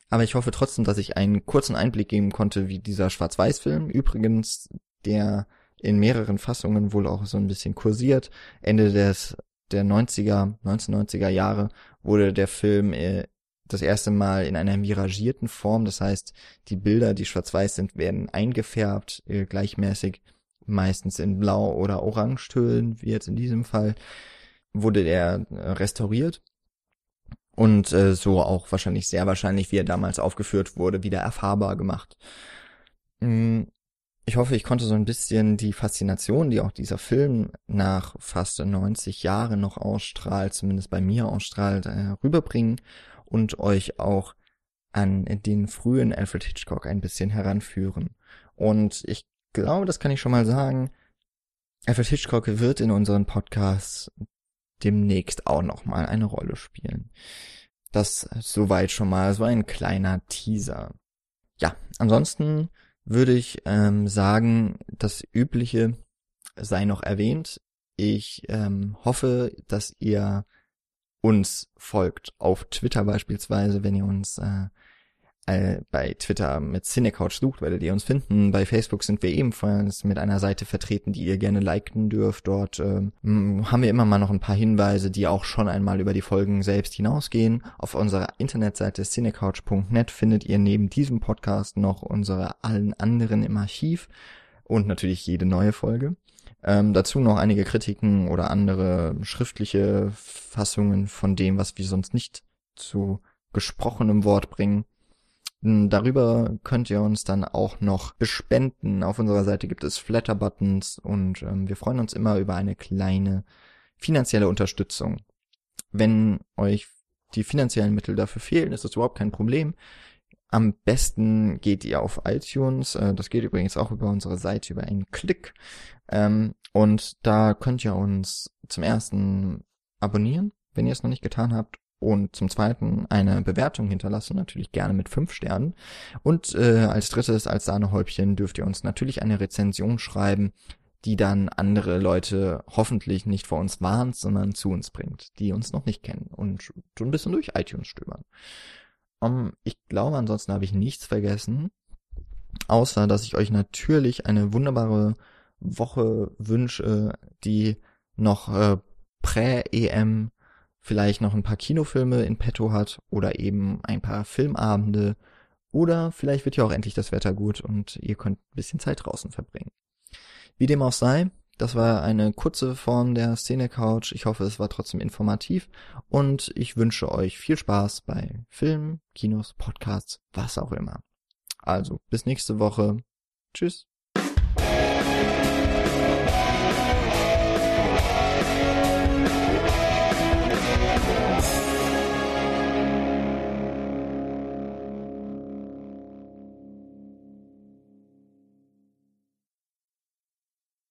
Aber 0.09 0.23
ich 0.23 0.33
hoffe 0.33 0.49
trotzdem, 0.49 0.83
dass 0.83 0.97
ich 0.97 1.15
einen 1.15 1.45
kurzen 1.45 1.75
Einblick 1.75 2.09
geben 2.09 2.31
konnte, 2.31 2.67
wie 2.67 2.79
dieser 2.79 3.11
Schwarz-Weiß-Film, 3.11 3.89
übrigens, 3.89 4.67
der 5.05 5.45
in 5.77 5.99
mehreren 5.99 6.39
Fassungen 6.39 6.91
wohl 6.91 7.05
auch 7.05 7.25
so 7.27 7.37
ein 7.37 7.47
bisschen 7.47 7.75
kursiert. 7.75 8.31
Ende 8.61 8.91
des 8.91 9.37
der 9.71 9.85
90er, 9.85 10.55
1990er 10.65 11.29
Jahre 11.29 11.69
wurde 12.01 12.33
der 12.33 12.47
Film 12.47 12.93
äh, 12.93 13.25
das 13.67 13.83
erste 13.83 14.09
Mal 14.09 14.47
in 14.47 14.55
einer 14.55 14.77
miragierten 14.77 15.47
Form, 15.47 15.85
das 15.85 16.01
heißt, 16.01 16.33
die 16.69 16.75
Bilder, 16.75 17.13
die 17.13 17.25
schwarz-weiß 17.25 17.75
sind, 17.75 17.95
werden 17.95 18.27
eingefärbt, 18.29 19.21
äh, 19.27 19.45
gleichmäßig 19.45 20.23
meistens 20.69 21.19
in 21.19 21.39
Blau- 21.39 21.73
oder 21.73 22.03
Orangetönen, 22.03 23.01
wie 23.01 23.09
jetzt 23.11 23.27
in 23.27 23.35
diesem 23.35 23.65
Fall, 23.65 23.95
wurde 24.73 25.01
er 25.01 25.45
äh, 25.51 25.71
restauriert 25.71 26.41
und 27.55 27.91
äh, 27.91 28.15
so 28.15 28.41
auch 28.41 28.71
wahrscheinlich 28.71 29.07
sehr 29.07 29.27
wahrscheinlich, 29.27 29.71
wie 29.71 29.77
er 29.77 29.83
damals 29.83 30.19
aufgeführt 30.19 30.77
wurde, 30.77 31.03
wieder 31.03 31.19
erfahrbar 31.19 31.75
gemacht. 31.75 32.15
Mm, 33.19 33.63
ich 34.25 34.37
hoffe, 34.37 34.55
ich 34.55 34.63
konnte 34.63 34.85
so 34.85 34.93
ein 34.93 35.05
bisschen 35.05 35.57
die 35.57 35.73
Faszination, 35.73 36.51
die 36.51 36.61
auch 36.61 36.71
dieser 36.71 36.97
Film 36.97 37.51
nach 37.67 38.15
fast 38.19 38.59
90 38.59 39.23
Jahren 39.23 39.59
noch 39.59 39.77
ausstrahlt, 39.77 40.53
zumindest 40.53 40.89
bei 40.89 41.01
mir 41.01 41.27
ausstrahlt, 41.27 41.87
äh, 41.87 42.15
rüberbringen 42.23 42.79
und 43.25 43.59
euch 43.59 43.99
auch 43.99 44.35
an 44.91 45.25
den 45.25 45.67
frühen 45.67 46.13
Alfred 46.13 46.43
Hitchcock 46.43 46.87
ein 46.87 47.01
bisschen 47.01 47.29
heranführen. 47.29 48.11
Und 48.55 49.03
ich 49.05 49.25
glaube, 49.53 49.85
das 49.85 49.99
kann 49.99 50.11
ich 50.11 50.21
schon 50.21 50.31
mal 50.31 50.45
sagen. 50.45 50.91
Alfred 51.85 52.07
Hitchcock 52.07 52.47
wird 52.47 52.81
in 52.81 52.91
unseren 52.91 53.25
Podcasts 53.25 54.11
demnächst 54.83 55.47
auch 55.47 55.61
noch 55.61 55.85
mal 55.85 56.05
eine 56.05 56.25
Rolle 56.25 56.55
spielen. 56.55 57.11
Das 57.91 58.29
soweit 58.39 58.91
schon 58.91 59.09
mal 59.09 59.33
so 59.33 59.43
ein 59.43 59.65
kleiner 59.65 60.25
Teaser. 60.27 60.93
Ja, 61.59 61.75
ansonsten 61.97 62.69
würde 63.05 63.33
ich 63.33 63.61
ähm, 63.65 64.07
sagen, 64.07 64.79
das 64.87 65.23
Übliche 65.33 65.97
sei 66.55 66.85
noch 66.85 67.01
erwähnt. 67.01 67.61
Ich 67.97 68.43
ähm, 68.47 68.97
hoffe, 69.03 69.55
dass 69.67 69.95
ihr 69.99 70.45
uns 71.21 71.69
folgt 71.77 72.33
auf 72.37 72.65
Twitter 72.65 73.03
beispielsweise, 73.03 73.83
wenn 73.83 73.95
ihr 73.95 74.05
uns 74.05 74.37
äh, 74.37 74.67
äh, 75.49 75.81
bei 75.91 76.13
Twitter 76.13 76.59
mit 76.59 76.85
Cinecouch 76.85 77.39
sucht, 77.39 77.61
werdet 77.61 77.81
ihr 77.81 77.91
uns 77.91 78.03
finden. 78.03 78.51
Bei 78.51 78.65
Facebook 78.65 79.03
sind 79.03 79.23
wir 79.23 79.31
ebenfalls 79.31 80.03
mit 80.03 80.19
einer 80.19 80.39
Seite 80.39 80.65
vertreten, 80.65 81.11
die 81.11 81.25
ihr 81.25 81.37
gerne 81.37 81.59
liken 81.59 82.09
dürft. 82.09 82.47
Dort 82.47 82.79
ähm, 82.79 83.13
haben 83.23 83.81
wir 83.81 83.89
immer 83.89 84.05
mal 84.05 84.19
noch 84.19 84.29
ein 84.29 84.39
paar 84.39 84.55
Hinweise, 84.55 85.09
die 85.09 85.27
auch 85.27 85.43
schon 85.43 85.67
einmal 85.67 85.99
über 85.99 86.13
die 86.13 86.21
Folgen 86.21 86.61
selbst 86.61 86.93
hinausgehen. 86.93 87.63
Auf 87.77 87.95
unserer 87.95 88.27
Internetseite 88.37 89.03
cinecouch.net 89.03 90.11
findet 90.11 90.45
ihr 90.45 90.59
neben 90.59 90.89
diesem 90.89 91.19
Podcast 91.19 91.77
noch 91.77 92.03
unsere 92.03 92.63
allen 92.63 92.93
anderen 92.93 93.43
im 93.43 93.57
Archiv 93.57 94.07
und 94.65 94.87
natürlich 94.87 95.25
jede 95.25 95.45
neue 95.45 95.73
Folge. 95.73 96.15
Ähm, 96.63 96.93
dazu 96.93 97.19
noch 97.19 97.37
einige 97.37 97.63
Kritiken 97.63 98.27
oder 98.27 98.51
andere 98.51 99.15
schriftliche 99.23 100.11
Fassungen 100.13 101.07
von 101.07 101.35
dem, 101.35 101.57
was 101.57 101.77
wir 101.77 101.85
sonst 101.85 102.13
nicht 102.13 102.43
zu 102.75 103.19
gesprochenem 103.53 104.23
Wort 104.23 104.49
bringen. 104.49 104.85
Hm, 105.61 105.89
darüber 105.89 106.57
könnt 106.63 106.89
ihr 106.89 107.01
uns 107.01 107.23
dann 107.23 107.43
auch 107.43 107.81
noch 107.81 108.13
bespenden. 108.13 109.03
Auf 109.03 109.19
unserer 109.19 109.43
Seite 109.43 109.67
gibt 109.67 109.83
es 109.83 109.97
Flatter-Buttons 109.97 110.99
und 110.99 111.41
ähm, 111.43 111.67
wir 111.67 111.75
freuen 111.75 111.99
uns 111.99 112.13
immer 112.13 112.37
über 112.37 112.55
eine 112.55 112.75
kleine 112.75 113.43
finanzielle 113.97 114.47
Unterstützung. 114.47 115.17
Wenn 115.91 116.39
euch 116.55 116.87
die 117.35 117.43
finanziellen 117.43 117.93
Mittel 117.93 118.15
dafür 118.15 118.41
fehlen, 118.41 118.71
ist 118.71 118.85
das 118.85 118.93
überhaupt 118.93 119.17
kein 119.17 119.31
Problem. 119.31 119.75
Am 120.49 120.73
besten 120.85 121.59
geht 121.59 121.83
ihr 121.83 122.01
auf 122.01 122.21
iTunes. 122.25 122.95
Äh, 122.95 123.13
das 123.13 123.29
geht 123.29 123.43
übrigens 123.43 123.75
auch 123.75 123.91
über 123.91 124.09
unsere 124.09 124.37
Seite 124.37 124.73
über 124.73 124.83
einen 124.83 125.11
Klick. 125.11 125.53
Ähm, 126.07 126.55
und 126.71 127.25
da 127.25 127.53
könnt 127.53 127.83
ihr 127.83 127.95
uns 127.95 128.55
zum 128.67 128.83
ersten 128.83 129.65
abonnieren, 129.99 130.53
wenn 130.73 130.87
ihr 130.87 130.93
es 130.93 131.03
noch 131.03 131.09
nicht 131.09 131.21
getan 131.21 131.53
habt 131.53 131.79
und 131.99 132.35
zum 132.35 132.49
zweiten 132.49 133.05
eine 133.09 133.41
Bewertung 133.41 133.89
hinterlassen, 133.89 134.35
natürlich 134.35 134.71
gerne 134.71 134.93
mit 134.93 135.09
fünf 135.09 135.33
Sternen. 135.33 135.75
Und 136.23 136.55
äh, 136.55 136.85
als 136.85 137.09
drittes, 137.09 137.45
als 137.45 137.65
Sahnehäubchen, 137.65 138.35
dürft 138.35 138.57
ihr 138.57 138.65
uns 138.65 138.83
natürlich 138.83 139.21
eine 139.21 139.39
Rezension 139.39 139.99
schreiben, 139.99 140.53
die 141.05 141.15
dann 141.15 141.49
andere 141.49 141.97
Leute 141.97 142.63
hoffentlich 142.67 143.25
nicht 143.25 143.47
vor 143.47 143.59
uns 143.59 143.81
warnt, 143.81 144.15
sondern 144.15 144.53
zu 144.53 144.69
uns 144.69 144.91
bringt, 144.91 145.39
die 145.39 145.53
uns 145.53 145.71
noch 145.71 145.85
nicht 145.85 146.03
kennen 146.03 146.29
und 146.31 146.73
so 146.97 147.05
ein 147.05 147.11
bisschen 147.11 147.31
durch 147.31 147.51
iTunes 147.55 147.87
stöbern. 147.87 148.23
Um, 149.19 149.53
ich 149.63 149.77
glaube, 149.87 150.17
ansonsten 150.17 150.53
habe 150.53 150.63
ich 150.63 150.73
nichts 150.73 151.05
vergessen, 151.05 151.71
außer 152.67 153.07
dass 153.07 153.23
ich 153.23 153.35
euch 153.35 153.51
natürlich 153.51 154.25
eine 154.25 154.53
wunderbare 154.53 155.15
Woche 155.59 156.31
wünsche, 156.37 157.13
die 157.43 157.77
noch 158.15 158.53
äh, 158.53 158.77
Prä-EM 159.21 160.31
vielleicht 160.81 161.21
noch 161.21 161.33
ein 161.33 161.43
paar 161.43 161.57
Kinofilme 161.57 162.23
in 162.23 162.37
petto 162.37 162.71
hat 162.71 162.99
oder 163.09 163.39
eben 163.39 163.79
ein 163.83 164.01
paar 164.01 164.25
Filmabende 164.25 165.15
oder 165.71 166.11
vielleicht 166.11 166.45
wird 166.45 166.55
ja 166.55 166.63
auch 166.63 166.71
endlich 166.71 166.93
das 166.93 167.11
Wetter 167.11 167.33
gut 167.33 167.61
und 167.61 167.97
ihr 168.01 168.15
könnt 168.15 168.39
ein 168.39 168.55
bisschen 168.55 168.79
Zeit 168.79 169.05
draußen 169.05 169.31
verbringen. 169.31 169.71
Wie 170.57 170.65
dem 170.65 170.81
auch 170.81 170.93
sei, 170.93 171.29
das 171.59 171.75
war 171.75 172.01
eine 172.03 172.31
kurze 172.31 172.73
Form 172.73 173.15
der 173.15 173.35
Szene 173.35 173.67
Couch. 173.67 174.13
Ich 174.13 174.25
hoffe, 174.25 174.45
es 174.45 174.59
war 174.59 174.69
trotzdem 174.69 175.01
informativ 175.01 175.69
und 176.07 176.51
ich 176.55 176.77
wünsche 176.77 177.11
euch 177.11 177.37
viel 177.37 177.57
Spaß 177.57 178.01
bei 178.01 178.45
Filmen, 178.49 179.01
Kinos, 179.13 179.53
Podcasts, 179.57 180.21
was 180.31 180.57
auch 180.57 180.71
immer. 180.71 181.01
Also, 181.59 181.99
bis 182.09 182.25
nächste 182.25 182.59
Woche. 182.59 183.03
Tschüss. 183.53 183.88